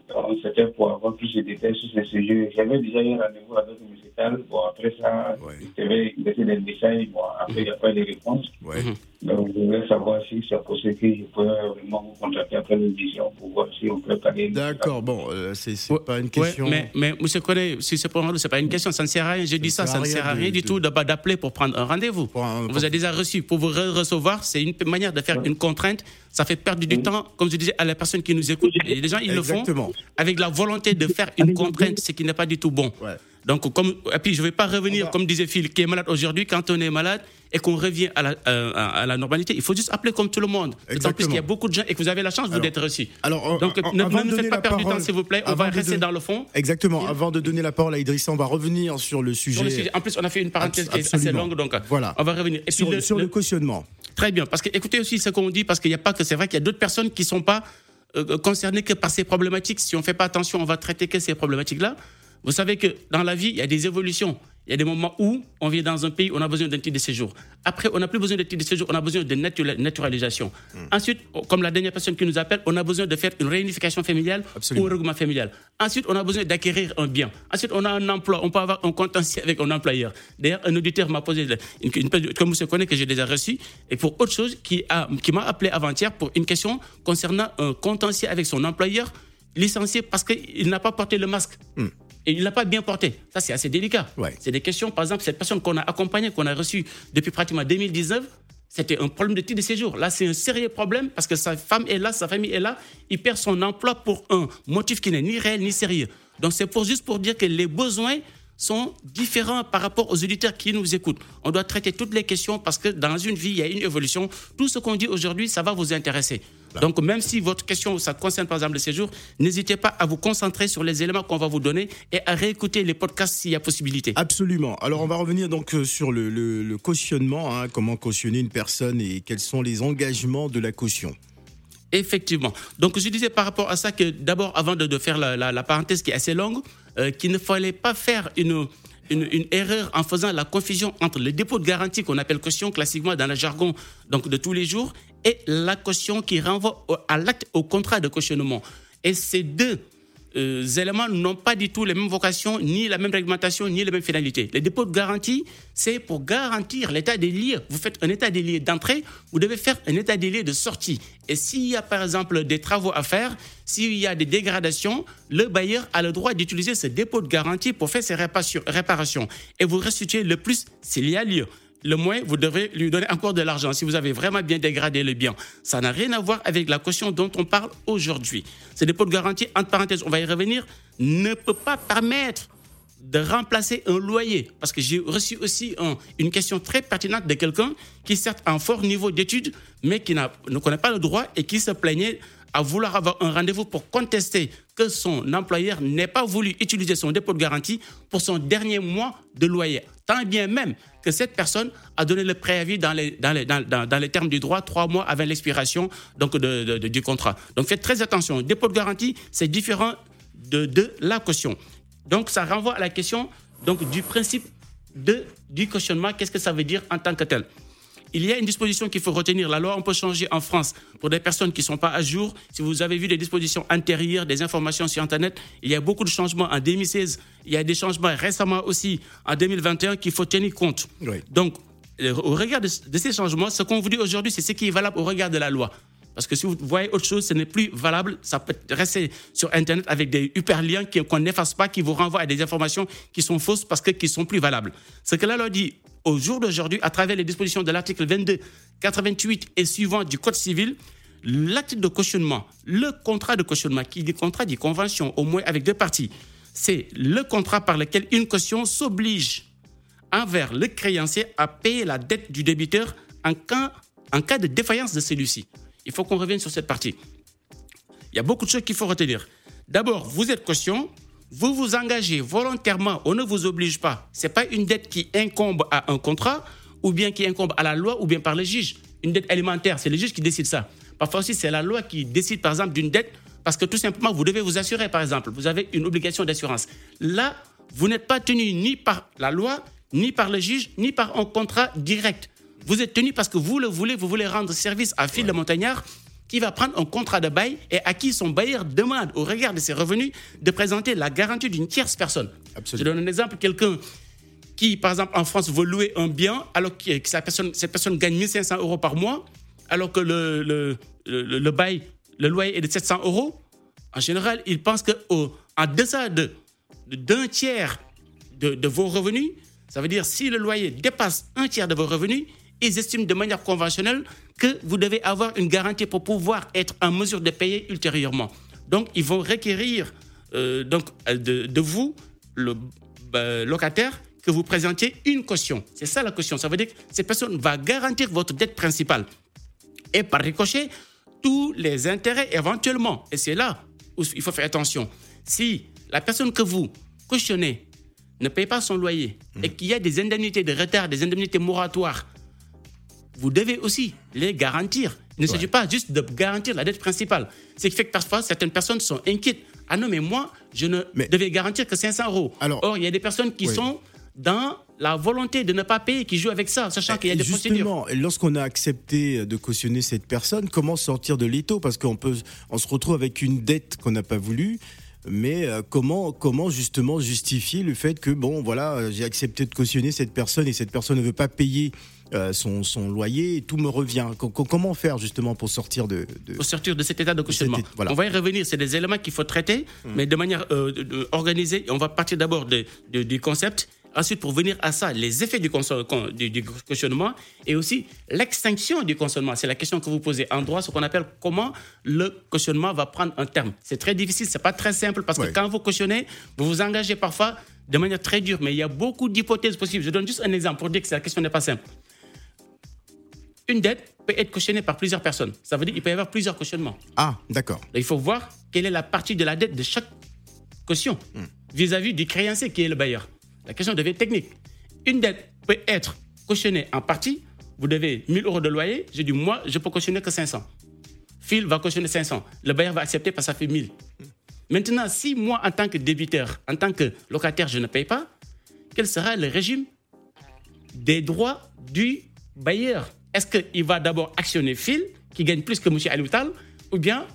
[0.41, 2.51] c'était pour avoir plus de détails sur ce sujet.
[2.55, 3.97] J'avais déjà eu un rendez-vous avec M.
[4.15, 4.43] Tal.
[4.49, 7.05] Bon, après ça, il devait laisser des détails.
[7.07, 8.45] Bon, après, il n'y a pas de réponse.
[8.63, 8.81] Ouais.
[9.21, 13.31] Donc, je voulais savoir si c'est possible que je pourrais vraiment vous contacter après l'édition
[13.37, 14.49] pour voir si on peut parler.
[14.49, 16.67] D'accord, bon, euh, c'est pas une question.
[16.67, 17.41] mais, mais, M.
[17.41, 19.45] Coré, si c'est pour c'est pas une question, ça ne sert à rien.
[19.45, 22.29] J'ai dit ça, ça ne sert à rien du tout d'appeler pour prendre un rendez-vous.
[22.33, 23.43] Vous avez déjà reçu.
[23.43, 26.03] Pour vous recevoir, c'est une manière de faire une contrainte.
[26.29, 28.73] Ça fait perdre du temps, comme je disais, à la personne qui nous écoute.
[28.87, 29.63] Et les gens, ils le font
[30.17, 32.91] avec la volonté de faire une contrainte, ce qui n'est pas du tout bon.
[33.45, 36.05] Donc, comme, et puis, je ne vais pas revenir, comme disait Phil, qui est malade
[36.07, 36.45] aujourd'hui.
[36.45, 39.75] Quand on est malade et qu'on revient à la, euh, à la, normalité, il faut
[39.75, 40.75] juste appeler comme tout le monde.
[41.05, 42.81] En plus qu'il y a beaucoup de gens et que vous avez la chance d'être
[42.81, 43.07] reçu.
[43.23, 45.43] Alors, Donc, ne, nous faites pas perdre du temps, s'il vous plaît.
[45.47, 46.45] On va rester dans le fond.
[46.53, 47.07] Exactement.
[47.07, 49.89] Avant de donner la parole à Idrissa, on va revenir sur le sujet.
[49.93, 52.13] En plus, on a fait une parenthèse qui est assez longue, donc voilà.
[52.17, 52.61] on va revenir.
[52.67, 53.85] Et sur, le, sur le, cautionnement.
[54.15, 54.45] Très bien.
[54.45, 56.47] Parce que écoutez aussi ce qu'on dit, parce qu'il n'y a pas que c'est vrai
[56.47, 57.63] qu'il y a d'autres personnes qui ne sont pas
[58.15, 59.79] euh, concernées que par ces problématiques.
[59.79, 61.95] Si on ne fait pas attention, on va traiter que ces problématiques-là.
[62.43, 64.37] Vous savez que dans la vie, il y a des évolutions.
[64.67, 66.77] Il y a des moments où on vient dans un pays, on a besoin d'un
[66.77, 67.33] titre de séjour.
[67.65, 70.51] Après, on n'a plus besoin d'un titre de séjour, on a besoin de naturalisation.
[70.73, 70.85] Hmm.
[70.91, 74.03] Ensuite, comme la dernière personne qui nous appelle, on a besoin de faire une réunification
[74.03, 74.43] familiale
[74.75, 75.51] ou un regroupement familial.
[75.79, 77.31] Ensuite, on a besoin d'acquérir un bien.
[77.51, 80.13] Ensuite, on a un emploi, on peut avoir un contentieux avec un employeur.
[80.37, 81.47] D'ailleurs, un auditeur m'a posé,
[81.81, 83.57] une, une, comme vous savez, que j'ai déjà reçu,
[83.89, 88.29] et pour autre chose, qui m'a qui appelé avant-hier pour une question concernant un contentieux
[88.29, 89.11] avec son employeur
[89.55, 91.57] licencié parce qu'il n'a pas porté le masque.
[91.75, 91.87] Hmm
[92.25, 93.19] et il ne l'a pas bien porté.
[93.33, 94.07] Ça, c'est assez délicat.
[94.39, 97.63] C'est des questions, par exemple, cette personne qu'on a accompagnée, qu'on a reçue depuis pratiquement
[97.63, 98.23] 2019,
[98.69, 99.97] c'était un problème de titre de séjour.
[99.97, 102.77] Là, c'est un sérieux problème parce que sa femme est là, sa famille est là.
[103.09, 106.07] Il perd son emploi pour un motif qui n'est ni réel ni sérieux.
[106.39, 108.19] Donc, c'est pour, juste pour dire que les besoins
[108.55, 111.19] sont différents par rapport aux auditeurs qui nous écoutent.
[111.43, 113.79] On doit traiter toutes les questions parce que dans une vie, il y a une
[113.79, 114.29] évolution.
[114.57, 116.41] Tout ce qu'on dit aujourd'hui, ça va vous intéresser.
[116.79, 120.17] Donc, même si votre question, ça concerne par exemple le séjour, n'hésitez pas à vous
[120.17, 123.55] concentrer sur les éléments qu'on va vous donner et à réécouter les podcasts s'il y
[123.55, 124.13] a possibilité.
[124.15, 124.75] Absolument.
[124.75, 129.21] Alors, on va revenir donc euh, sur le, cautionnement, hein, comment cautionner une personne et
[129.21, 131.15] quels sont les engagements de la caution.
[131.91, 132.53] Effectivement.
[132.79, 136.11] Donc, je disais par rapport à ça que d'abord, avant de, faire la, parenthèse qui
[136.11, 136.61] est assez longue,
[136.97, 138.67] euh, qu'il ne fallait pas faire une,
[139.11, 143.15] une, erreur en faisant la confusion entre le dépôt de garantie qu'on appelle caution classiquement
[143.15, 143.73] dans le jargon
[144.09, 148.07] donc de tous les jours et la caution qui renvoie à l'acte au contrat de
[148.07, 148.61] cautionnement.
[149.03, 149.79] Et ces deux
[150.37, 153.91] euh, éléments n'ont pas du tout les mêmes vocations, ni la même réglementation, ni les
[153.91, 154.49] mêmes finalités.
[154.53, 157.59] Le dépôt de garantie, c'est pour garantir l'état des lieux.
[157.69, 160.53] Vous faites un état des lieux d'entrée, vous devez faire un état des lieux de
[160.53, 160.99] sortie.
[161.27, 165.05] Et s'il y a par exemple des travaux à faire, s'il y a des dégradations,
[165.29, 169.27] le bailleur a le droit d'utiliser ce dépôt de garantie pour faire ses réparations
[169.59, 171.45] et vous restituer le plus s'il y a lieu
[171.83, 175.03] le moins, vous devez lui donner encore de l'argent si vous avez vraiment bien dégradé
[175.03, 175.35] le bien.
[175.63, 178.43] Ça n'a rien à voir avec la caution dont on parle aujourd'hui.
[178.75, 180.65] Ce dépôt de garantie, entre parenthèses, on va y revenir,
[180.99, 182.47] ne peut pas permettre
[183.01, 184.51] de remplacer un loyer.
[184.59, 185.75] Parce que j'ai reçu aussi
[186.19, 187.73] une question très pertinente de quelqu'un
[188.05, 191.43] qui, certes, a un fort niveau d'études, mais qui ne connaît pas le droit et
[191.43, 192.19] qui se plaignait
[192.53, 197.11] à vouloir avoir un rendez-vous pour contester que son employeur n'ait pas voulu utiliser son
[197.11, 199.81] dépôt de garantie pour son dernier mois de loyer.
[200.05, 203.99] Tant bien même que cette personne a donné le préavis dans les, dans les, dans,
[203.99, 207.37] les termes du droit trois mois avant l'expiration donc de, du contrat.
[207.55, 208.41] Donc faites très attention.
[208.41, 209.93] Dépôt de garantie, c'est différent
[210.35, 211.55] de, de la caution.
[212.05, 213.29] Donc ça renvoie à la question
[213.65, 214.45] donc, du principe
[214.95, 216.11] de, du cautionnement.
[216.13, 217.45] Qu'est-ce que ça veut dire en tant que tel?
[218.13, 219.49] Il y a une disposition qu'il faut retenir.
[219.49, 222.01] La loi, on peut changer en France pour des personnes qui ne sont pas à
[222.01, 222.33] jour.
[222.51, 226.03] Si vous avez vu des dispositions antérieures, des informations sur Internet, il y a beaucoup
[226.03, 227.19] de changements en 2016.
[227.45, 230.87] Il y a des changements récemment aussi en 2021 qu'il faut tenir compte.
[231.29, 231.55] Donc,
[232.01, 234.97] au regard de, ces changements, ce qu'on vous dit aujourd'hui, c'est ce qui est valable
[234.99, 235.71] au regard de la loi.
[236.13, 238.17] Parce que si vous voyez autre chose, ce n'est plus valable.
[238.21, 242.25] Ça peut rester sur Internet avec des hyperliens qu'on n'efface pas, qui vous renvoient à
[242.25, 244.73] des informations qui sont fausses parce qu'ils ne sont plus valables.
[245.03, 248.39] Ce que la loi dit au jour d'aujourd'hui, à travers les dispositions de l'article 22,
[248.79, 250.75] 88 et suivant du Code civil,
[251.23, 255.63] l'acte de cautionnement, le contrat de cautionnement, qui est contrat de convention, au moins avec
[255.63, 256.09] deux parties,
[256.53, 259.45] c'est le contrat par lequel une caution s'oblige
[260.11, 263.71] envers le créancier à payer la dette du débiteur en cas,
[264.11, 265.45] en cas de défaillance de celui-ci.
[265.85, 266.95] Il faut qu'on revienne sur cette partie.
[268.13, 269.27] Il y a beaucoup de choses qu'il faut retenir.
[269.67, 270.89] D'abord, vous êtes caution,
[271.31, 274.09] vous vous engagez volontairement, on ne vous oblige pas.
[274.11, 276.43] Ce n'est pas une dette qui incombe à un contrat,
[276.83, 278.75] ou bien qui incombe à la loi, ou bien par le juge.
[279.03, 280.69] Une dette alimentaire, c'est le juge qui décide ça.
[280.99, 283.13] Parfois aussi, c'est la loi qui décide, par exemple, d'une dette,
[283.43, 285.31] parce que tout simplement, vous devez vous assurer, par exemple.
[285.31, 286.67] Vous avez une obligation d'assurance.
[286.99, 287.35] Là,
[287.73, 289.63] vous n'êtes pas tenu ni par la loi,
[289.93, 292.29] ni par le juge, ni par un contrat direct.
[292.65, 295.31] Vous êtes tenu parce que vous le voulez, vous voulez rendre service à Phil de
[295.31, 295.83] Montagnard
[296.27, 299.53] qui va prendre un contrat de bail et à qui son bailleur demande, au regard
[299.53, 302.29] de ses revenus, de présenter la garantie d'une tierce personne.
[302.65, 303.77] Je donne un exemple, quelqu'un
[304.55, 307.97] qui, par exemple, en France, veut louer un bien, alors que cette personne, cette personne
[307.97, 309.25] gagne 1500 euros par mois,
[309.67, 311.81] alors que le, le, le, bail,
[312.17, 313.41] le loyer est de 700 euros,
[313.93, 316.31] en général, il pense qu'en deçà de,
[316.87, 317.77] d'un tiers
[318.39, 319.31] de, de vos revenus,
[319.67, 322.23] ça veut dire si le loyer dépasse un tiers de vos revenus,
[322.61, 324.03] ils estiment de manière conventionnelle
[324.39, 328.31] que vous devez avoir une garantie pour pouvoir être en mesure de payer ultérieurement.
[328.67, 329.93] Donc, ils vont requérir
[330.33, 331.95] euh, donc, de, vous,
[332.35, 332.55] le
[333.11, 335.63] bah, locataire, que vous présentiez une caution.
[335.75, 336.37] C'est ça la caution.
[336.37, 339.05] Ça veut dire que cette personne va garantir votre dette principale.
[339.93, 340.69] Et par ricochet,
[341.21, 343.05] tous les intérêts éventuellement.
[343.11, 343.63] Et c'est là
[343.97, 344.89] où il faut faire attention.
[345.25, 346.71] Si la personne que vous
[347.07, 347.67] cautionnez
[348.21, 351.39] ne paye pas son loyer et qu'il y a des indemnités de retard, des indemnités
[351.39, 352.07] moratoires
[353.19, 354.97] vous devez aussi les garantir.
[355.17, 357.27] Il ne s'agit pas juste de garantir la dette principale.
[357.57, 359.39] Ce qui fait que parfois, certaines personnes sont inquiètes.
[359.69, 362.33] Ah non, mais moi, je ne devais garantir que 500 euros.
[362.61, 363.79] Or, il y a des personnes qui sont
[364.15, 367.15] dans la volonté de ne pas payer, qui jouent avec ça, sachant qu'il y a
[367.15, 371.59] des Justement, lorsqu'on a accepté de cautionner cette personne, comment sortir de l'étau?
[371.59, 372.15] Parce qu'on peut,
[372.49, 374.59] on se retrouve avec une dette qu'on n'a pas voulu.
[375.07, 379.91] Mais euh, comment, comment justement justifier le fait que, bon, voilà, j'ai accepté de cautionner
[379.91, 381.71] cette personne et cette personne ne veut pas payer
[382.13, 384.07] euh, son, son, loyer, tout me revient.
[384.17, 387.59] comment faire justement pour sortir de, Pour sortir de cet état de cautionnement.
[387.77, 389.89] On va y revenir, c'est des éléments qu'il faut traiter, hmm.
[389.95, 391.65] mais de manière euh, organisée.
[391.69, 393.69] On va partir d'abord du concept.
[393.93, 395.49] Ensuite, pour venir à ça, les effets du,
[396.29, 397.13] du, cautionnement
[397.45, 399.35] et aussi l'extinction du cautionnement.
[399.35, 401.51] C'est la question que vous posez en droit, ce qu'on appelle comment
[401.83, 403.51] le cautionnement va prendre un terme.
[403.61, 406.95] C'est très difficile, c'est pas très simple parce que quand vous cautionnez, vous vous engagez
[406.95, 407.35] parfois
[407.67, 409.83] de manière très dure, mais il y a beaucoup d'hypothèses possibles.
[409.83, 411.63] Je donne juste un exemple pour dire que la question n'est pas simple
[413.51, 415.33] une dette peut être cautionnée par plusieurs personnes.
[415.43, 416.77] Ça veut dire qu'il peut y avoir plusieurs cautionnements.
[416.95, 417.61] Ah, d'accord.
[417.75, 419.87] Il faut voir quelle est la partie de la dette de chaque
[420.65, 421.23] caution hmm.
[421.53, 423.07] vis-à-vis du créancier qui est le bailleur.
[423.45, 424.27] La question devient technique.
[424.85, 425.95] Une dette peut être
[426.27, 427.23] cautionnée en partie.
[427.57, 428.85] Vous devez 1000 euros de loyer.
[428.93, 430.43] J'ai dit, moi, je peux cautionner que 500.
[431.19, 432.25] Phil va cautionner 500.
[432.43, 433.69] Le bailleur va accepter parce que ça fait 1000.
[434.49, 438.07] Maintenant, si moi, en tant que débiteur, en tant que locataire, je ne paye pas,
[438.75, 439.65] quel sera le régime
[440.73, 442.01] des droits du
[442.35, 442.89] bailleur?
[443.13, 445.77] Est-ce qu'il va d'abord actionner Phil, qui gagne plus que M.
[445.89, 446.31] Aloutal,
[446.71, 447.05] ou bien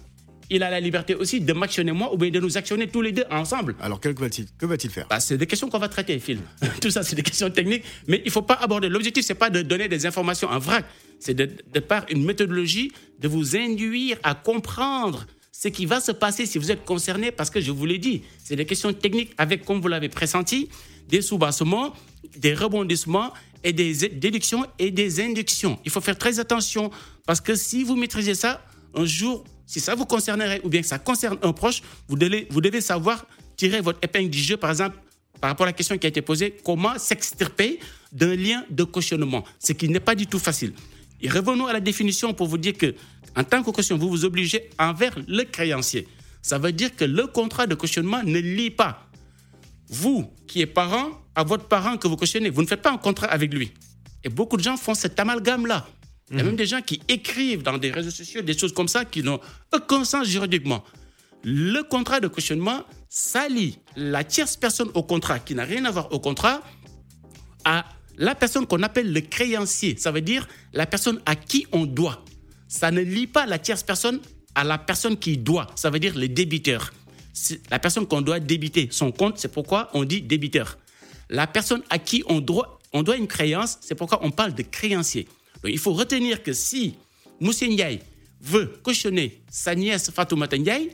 [0.49, 3.13] il a la liberté aussi de m'actionner moi ou bien de nous actionner tous les
[3.13, 3.75] deux ensemble?
[3.81, 5.07] Alors, que va-t-il va faire?
[5.09, 6.39] Bah, C'est des questions qu'on va traiter, Phil.
[6.81, 8.89] Tout ça, c'est des questions techniques, mais il ne faut pas aborder.
[8.89, 10.85] L'objectif, ce n'est pas de donner des informations en vrac,
[11.19, 16.13] c'est de, de, par une méthodologie de vous induire à comprendre ce qui va se
[16.13, 19.33] passer si vous êtes concerné, parce que je vous l'ai dit, c'est des questions techniques
[19.39, 20.69] avec, comme vous l'avez pressenti,
[21.09, 21.95] des soubassements,
[22.37, 23.33] des rebondissements
[23.65, 25.79] et des déductions et des inductions.
[25.85, 26.91] Il faut faire très attention
[27.27, 28.65] parce que si vous maîtrisez ça,
[28.95, 32.47] un jour, si ça vous concernerait ou bien que ça concerne un proche, vous devez,
[32.51, 34.99] vous devez savoir tirer votre épingle du jeu, par exemple,
[35.41, 37.79] par rapport à la question qui a été posée, comment s'extirper
[38.13, 40.73] d'un lien de cautionnement, ce qui n'est pas du tout facile.
[41.21, 42.95] Et revenons à la définition pour vous dire que,
[43.37, 46.09] en tant que caution, vous vous obligez envers le créancier.
[46.43, 49.07] Ça veut dire que le contrat de cautionnement ne lie pas
[49.89, 52.51] vous qui êtes parent à votre parent que vous cautionnez.
[52.51, 53.71] Vous ne faites pas un contrat avec lui.
[54.25, 55.87] Et beaucoup de gens font cet amalgame-là.
[56.31, 56.49] Il y a mhm.
[56.49, 59.39] même des gens qui écrivent dans des réseaux sociaux des choses comme ça qui n'ont
[59.73, 60.83] aucun sens juridiquement.
[61.45, 66.13] Le contrat de cautionnement s'allie la tierce personne au contrat qui n'a rien à voir
[66.13, 66.63] au contrat
[67.65, 67.85] à
[68.19, 72.25] La personne qu'on appelle le créancier, ça veut dire la personne à qui on doit.
[72.67, 74.21] Ça ne lie pas la tierce personne
[74.55, 76.95] à la personne qui doit, ça veut dire le débiteur.
[77.71, 80.79] La personne qu'on doit débiter son compte, c'est pourquoi on dit débiteur.
[81.29, 84.63] La personne à qui on doit, on doit une créance, c'est pourquoi on parle de
[84.63, 85.25] créancier.
[85.63, 86.95] Donc, il faut retenir que si
[87.41, 87.69] Moussé
[88.41, 90.91] veut cautionner sa nièce Fatoumata Ndiaye,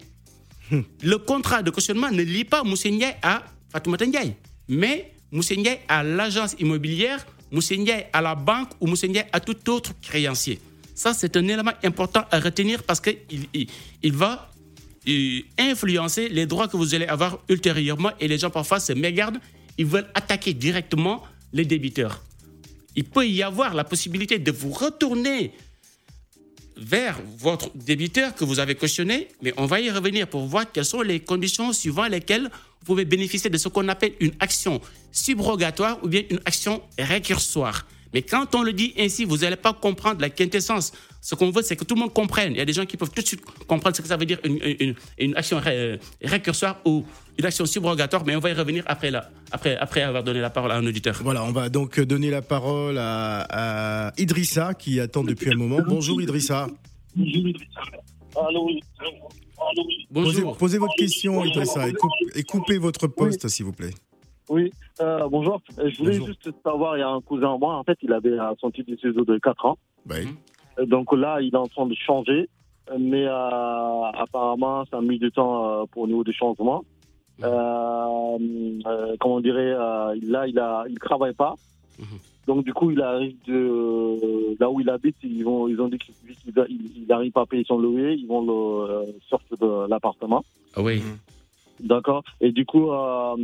[1.02, 4.34] le contrat de cautionnement ne lie pas Moussé à Fatoumata Ndiaye,
[4.68, 10.60] mais Moussé à l'agence immobilière, Moussé à la banque ou Moussé à tout autre créancier.
[10.94, 13.16] Ça, c'est un élément important à retenir parce qu'il
[14.02, 14.50] il, va
[15.58, 19.38] influencer les droits que vous allez avoir ultérieurement et les gens parfois se mégardent,
[19.78, 22.22] ils veulent attaquer directement les débiteurs.
[22.96, 25.52] Il peut y avoir la possibilité de vous retourner
[26.76, 30.84] vers votre débiteur que vous avez cautionné, mais on va y revenir pour voir quelles
[30.84, 34.80] sont les conditions suivant lesquelles vous pouvez bénéficier de ce qu'on appelle une action
[35.12, 37.86] subrogatoire ou bien une action récursoire.
[38.12, 40.92] Mais quand on le dit ainsi, vous n'allez pas comprendre la quintessence.
[41.20, 42.52] Ce qu'on veut, c'est que tout le monde comprenne.
[42.52, 44.26] Il y a des gens qui peuvent tout de suite comprendre ce que ça veut
[44.26, 45.60] dire une, action
[46.22, 47.04] récursoire ou
[47.38, 50.50] une action subrogatoire, mais on va y revenir après, là, après, après avoir donné la
[50.50, 51.18] parole à un auditeur.
[51.22, 55.78] Voilà, on va donc donner la parole à, Idrissa qui attend depuis un moment.
[55.86, 56.66] Bonjour Idrissa.
[57.14, 57.80] Bonjour Idrissa.
[60.10, 60.56] Bonjour.
[60.56, 61.88] Posez, votre question Idrissa
[62.34, 63.94] et, coupez votre poste s'il vous plaît.
[64.52, 65.62] Oui, euh, bonjour.
[65.78, 68.36] Euh, je voulais juste savoir, il y a un cousin moi, en fait, il avait
[68.60, 69.78] son titre de séjour de 4 ans.
[70.10, 70.28] Oui.
[70.78, 72.50] Euh, donc là, il est en train de changer,
[72.98, 76.84] mais apparemment, ça a mis du temps pour au niveau du changement.
[77.40, 78.36] comment
[79.22, 81.54] on dirait, là, il a, il travaille pas.
[81.98, 82.18] Mhm.
[82.46, 85.96] Donc du coup, il arrive de là où il habite, ils vont, ils ont dit
[85.96, 90.44] qu'il n'arrive pas à payer son loyer, ils vont le sortir de l'appartement.
[90.74, 91.00] Ah oui.
[91.00, 91.16] Mhm.
[91.80, 92.22] D'accord.
[92.40, 93.36] Et du coup, euh,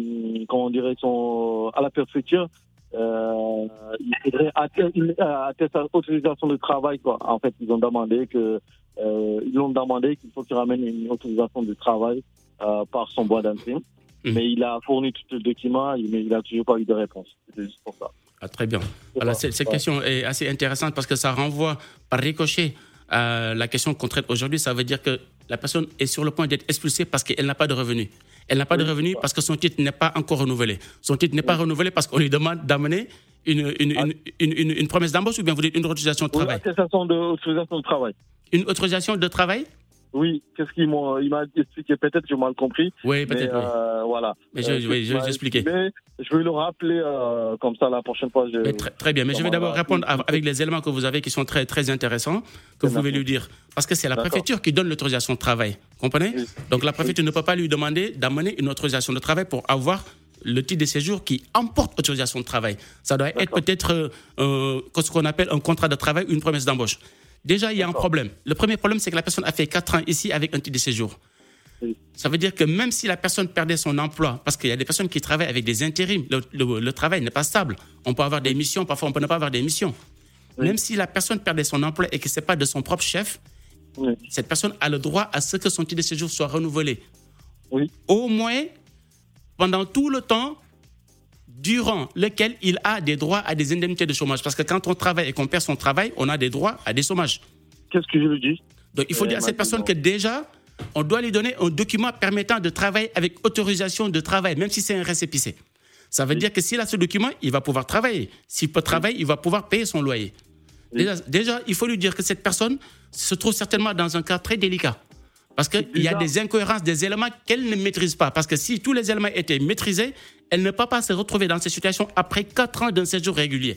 [0.48, 2.48] comment on dirait, son, à la préfecture,
[2.94, 3.66] euh,
[4.00, 6.98] il faudrait attester autorisation de travail.
[6.98, 7.18] Quoi.
[7.20, 8.60] En fait, ils ont demandé que,
[8.98, 12.22] euh, ils ont demandé qu'il faut qu'il ramène une autorisation de travail
[12.62, 13.80] euh, par son bois d'intérim.
[14.24, 14.32] Mmh.
[14.32, 17.28] Mais il a fourni tout le document, mais il n'a toujours pas eu de réponse.
[17.54, 18.10] C'est juste pour ça.
[18.40, 18.80] Ah, très bien.
[19.20, 21.76] Alors, cette question est assez intéressante parce que ça renvoie
[22.08, 22.74] par ricochet
[23.08, 24.58] à la question qu'on traite aujourd'hui.
[24.58, 27.54] Ça veut dire que la personne est sur le point d'être expulsée parce qu'elle n'a
[27.54, 28.08] pas de revenus.
[28.48, 30.78] Elle n'a pas de revenus parce que son titre n'est pas encore renouvelé.
[31.02, 33.08] Son titre n'est pas renouvelé parce qu'on lui demande d'amener
[33.46, 36.60] une, une, une, une, promesse d'embauche ou bien vous dites une autorisation de travail?
[36.64, 38.14] Une autorisation de travail.
[38.52, 39.64] Une autorisation de travail?
[40.12, 41.96] Oui, qu'est-ce qu'il m'a expliqué?
[41.96, 42.92] Peut-être que j'ai mal compris.
[43.04, 43.54] Oui, peut-être.
[43.54, 44.34] Euh, voilà.
[44.54, 45.64] Mais je, vais expliquer.
[46.18, 48.46] Je vais le rappeler euh, comme ça la prochaine fois.
[48.98, 49.24] très, bien.
[49.24, 51.90] Mais je vais d'abord répondre avec les éléments que vous avez qui sont très, très
[51.90, 52.42] intéressants,
[52.78, 53.48] que vous pouvez lui dire.
[53.74, 55.76] Parce que c'est la préfecture qui donne l'autorisation de travail.
[56.00, 56.34] Comprenez
[56.70, 60.04] Donc la préfecture ne peut pas lui demander d'amener une autorisation de travail pour avoir
[60.42, 62.76] le titre de séjour qui emporte autorisation de travail.
[63.02, 66.64] Ça doit être peut-être euh, ce qu'on appelle un contrat de travail ou une promesse
[66.64, 66.98] d'embauche.
[67.44, 68.30] Déjà, il y a un problème.
[68.44, 70.74] Le premier problème, c'est que la personne a fait 4 ans ici avec un titre
[70.74, 71.18] de séjour.
[72.14, 74.76] Ça veut dire que même si la personne perdait son emploi, parce qu'il y a
[74.76, 77.76] des personnes qui travaillent avec des intérims, le, travail n'est pas stable.
[78.04, 79.94] On peut avoir des missions, parfois on peut ne pas avoir des missions.
[80.58, 83.04] Même si la personne perdait son emploi et que ce n'est pas de son propre
[83.04, 83.40] chef,
[84.28, 87.00] cette personne a le droit à ce que son titre de séjour soit renouvelé.
[88.08, 88.64] Au moins
[89.56, 90.56] pendant tout le temps
[91.48, 94.42] durant lequel il a des droits à des indemnités de chômage.
[94.42, 96.92] Parce que quand on travaille et qu'on perd son travail, on a des droits à
[96.92, 97.40] des chômages.
[97.90, 98.62] Qu'est-ce que je lui dis
[98.94, 100.48] Donc il faut dire à cette personne que déjà,
[100.94, 104.82] on doit lui donner un document permettant de travailler avec autorisation de travail, même si
[104.82, 105.56] c'est un récépissé.
[106.10, 108.30] Ça veut dire que s'il a ce document, il va pouvoir travailler.
[108.46, 110.32] S'il peut travailler, il va pouvoir payer son loyer.
[110.92, 112.78] Déjà, déjà, il faut lui dire que cette personne
[113.10, 114.98] se trouve certainement dans un cas très délicat.
[115.54, 118.30] Parce qu'il y a des incohérences, des éléments qu'elle ne maîtrise pas.
[118.30, 120.14] Parce que si tous les éléments étaient maîtrisés,
[120.50, 123.76] elle ne peut pas se retrouver dans ces situations après 4 ans d'un séjour régulier.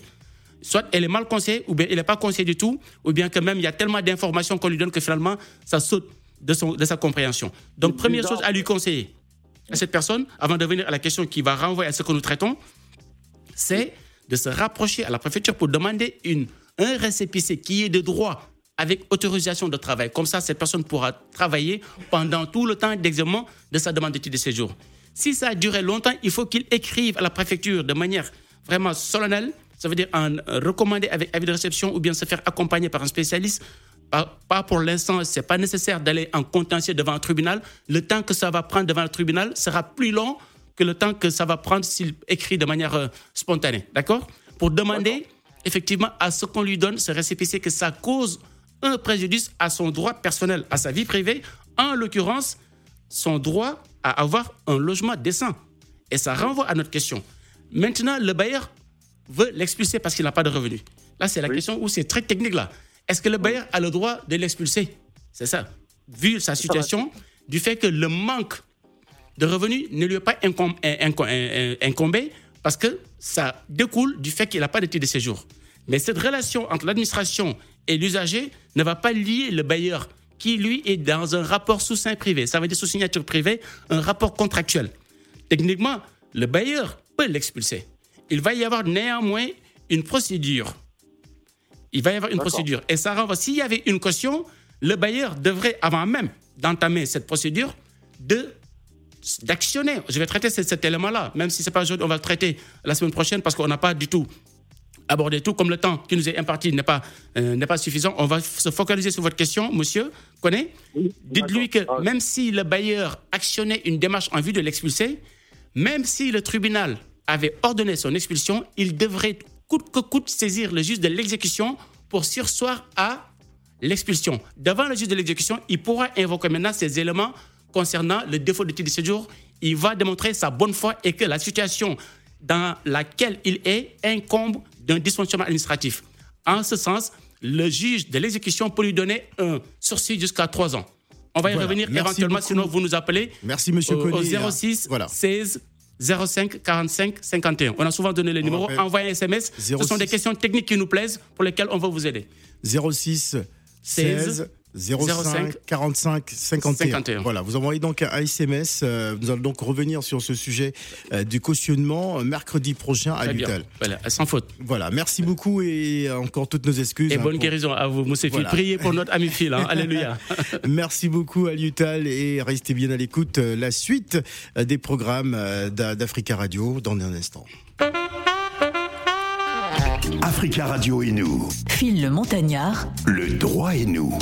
[0.62, 3.30] Soit elle est mal conseillée, ou bien elle n'est pas conseillée du tout, ou bien
[3.30, 6.08] que même il y a tellement d'informations qu'on lui donne que finalement, ça saute
[6.42, 7.52] de, son, de sa compréhension.
[7.78, 9.16] Donc, première chose à lui conseiller
[9.72, 12.12] à cette personne, avant de venir à la question qui va renvoyer à ce que
[12.12, 12.58] nous traitons,
[13.56, 13.94] c'est
[14.28, 18.50] de se rapprocher à la préfecture pour demander une, un récépissé qui est de droit
[18.78, 20.12] avec autorisation de travail.
[20.12, 24.18] Comme ça, cette personne pourra travailler pendant tout le temps d'examen de sa demande de
[24.18, 24.76] titre de séjour.
[25.14, 28.32] Si ça a duré longtemps, il faut qu'il écrive à la préfecture de manière
[28.66, 32.42] vraiment solennelle, ça veut dire en recommander avec avis de réception ou bien se faire
[32.46, 33.64] accompagner par un spécialiste.
[34.47, 37.62] Pas, pour l'instant, ce n'est pas nécessaire d'aller en contentieux devant un tribunal.
[37.88, 40.38] Le temps que ça va prendre devant le tribunal sera plus long
[40.76, 43.88] que le temps que ça va prendre s'il écrit de manière euh, spontanée.
[43.93, 44.28] D'accord?
[44.58, 45.26] Pour demander
[45.63, 48.39] effectivement à ce qu'on lui donne ce récépissé que ça cause
[48.82, 51.41] un préjudice à son droit personnel, à sa vie privée,
[51.78, 52.57] en l'occurrence
[53.09, 55.55] son droit à avoir un logement décent.
[56.09, 57.24] Et ça renvoie à notre question.
[57.72, 58.70] Maintenant, le bailleur
[59.30, 60.82] veut l'expulser parce qu'il n'a pas de revenus.
[61.20, 62.72] Là, c'est la question où c'est très technique là.
[63.12, 64.88] Est-ce que le bailleur a le droit de l'expulser?
[65.34, 65.68] C'est ça.
[66.07, 67.12] Vu sa situation,
[67.49, 68.62] du fait que le manque
[69.38, 70.39] de revenus ne lui est pas
[71.82, 72.32] incombé
[72.64, 75.45] parce que ça découle du fait qu'il n'a pas de titre de séjour.
[75.89, 80.07] Mais cette relation entre l'administration et l'usager ne va pas lier le bailleur
[80.39, 82.47] qui, lui, est dans un rapport sous sein privé.
[82.47, 83.59] Ça veut dire sous signature privée,
[83.89, 84.89] un rapport contractuel.
[85.49, 85.99] Techniquement,
[86.34, 87.86] le bailleur peut l'expulser.
[88.30, 89.47] Il va y avoir néanmoins
[89.89, 90.74] une procédure.
[91.94, 92.82] Il va y avoir une procédure.
[92.88, 94.46] Et ça renvoie, s'il y avait une caution,
[94.80, 97.76] le bailleur devrait, avant même d'entamer cette procédure,
[98.20, 98.54] de
[99.44, 99.98] d'actionner.
[100.10, 102.58] Je vais traiter cet, élément-là, même si ce n'est pas aujourd'hui, on va le traiter
[102.84, 104.26] la semaine prochaine parce qu'on n'a pas du tout
[105.08, 105.54] abordé tout.
[105.54, 107.02] Comme le temps qui nous est imparti n'est pas,
[107.38, 110.12] euh, n'est pas suffisant, on va se focaliser sur votre question, monsieur
[110.42, 110.74] Connaît
[111.24, 112.02] Dites-lui que ah.
[112.02, 115.20] même si le bailleur actionnait une démarche en vue de l'expulser,
[115.76, 119.38] même si le tribunal avait ordonné son expulsion, il devrait
[119.72, 121.78] coûte que coûte saisir le juge de l'exécution
[122.09, 123.26] pour sursoir à
[123.82, 124.41] l'expulsion.
[124.57, 127.32] Devant le juge de l'exécution, il pourra invoquer maintenant ces éléments
[127.72, 129.30] concernant le défaut de titre de séjour.
[129.61, 131.95] Il va démontrer sa bonne foi et que la situation
[132.41, 136.03] dans laquelle il est incombe d'un dysfonctionnement administratif.
[136.45, 140.86] En ce sens, le juge de l'exécution peut lui donner un sursis jusqu'à trois ans.
[141.34, 143.32] On va y revenir éventuellement, sinon vous nous appelez.
[143.41, 145.61] Merci, monsieur au, au 06 16
[146.02, 147.76] 05 45 51.
[147.78, 148.70] On a souvent donné les numéros.
[148.78, 149.52] Envoyez un SMS.
[149.58, 152.28] Ce sont des questions techniques qui nous plaisent pour lesquelles on va vous aider.
[152.64, 153.38] 06
[153.84, 157.22] 16 05 45 51.
[157.22, 158.82] Voilà, vous envoyez donc un SMS.
[158.84, 160.74] Euh, nous allons donc revenir sur ce sujet
[161.11, 163.63] euh, du cautionnement euh, mercredi prochain à l'hôpital.
[163.80, 164.49] Voilà, sans faute.
[164.59, 167.11] Voilà, merci beaucoup et encore toutes nos excuses.
[167.11, 168.49] Et hein, bonne guérison à vous, Moussé voilà.
[168.49, 169.53] Priez pour notre ami Phil.
[169.53, 169.65] Hein.
[169.69, 170.17] Alléluia.
[170.67, 173.38] merci beaucoup à l'hôpital et restez bien à l'écoute.
[173.38, 174.17] La suite
[174.55, 175.38] des programmes
[175.72, 177.45] d'Africa Radio dans un instant.
[180.22, 181.49] Africa Radio et nous.
[181.70, 182.88] Phil le Montagnard.
[183.06, 184.18] Le droit et nous.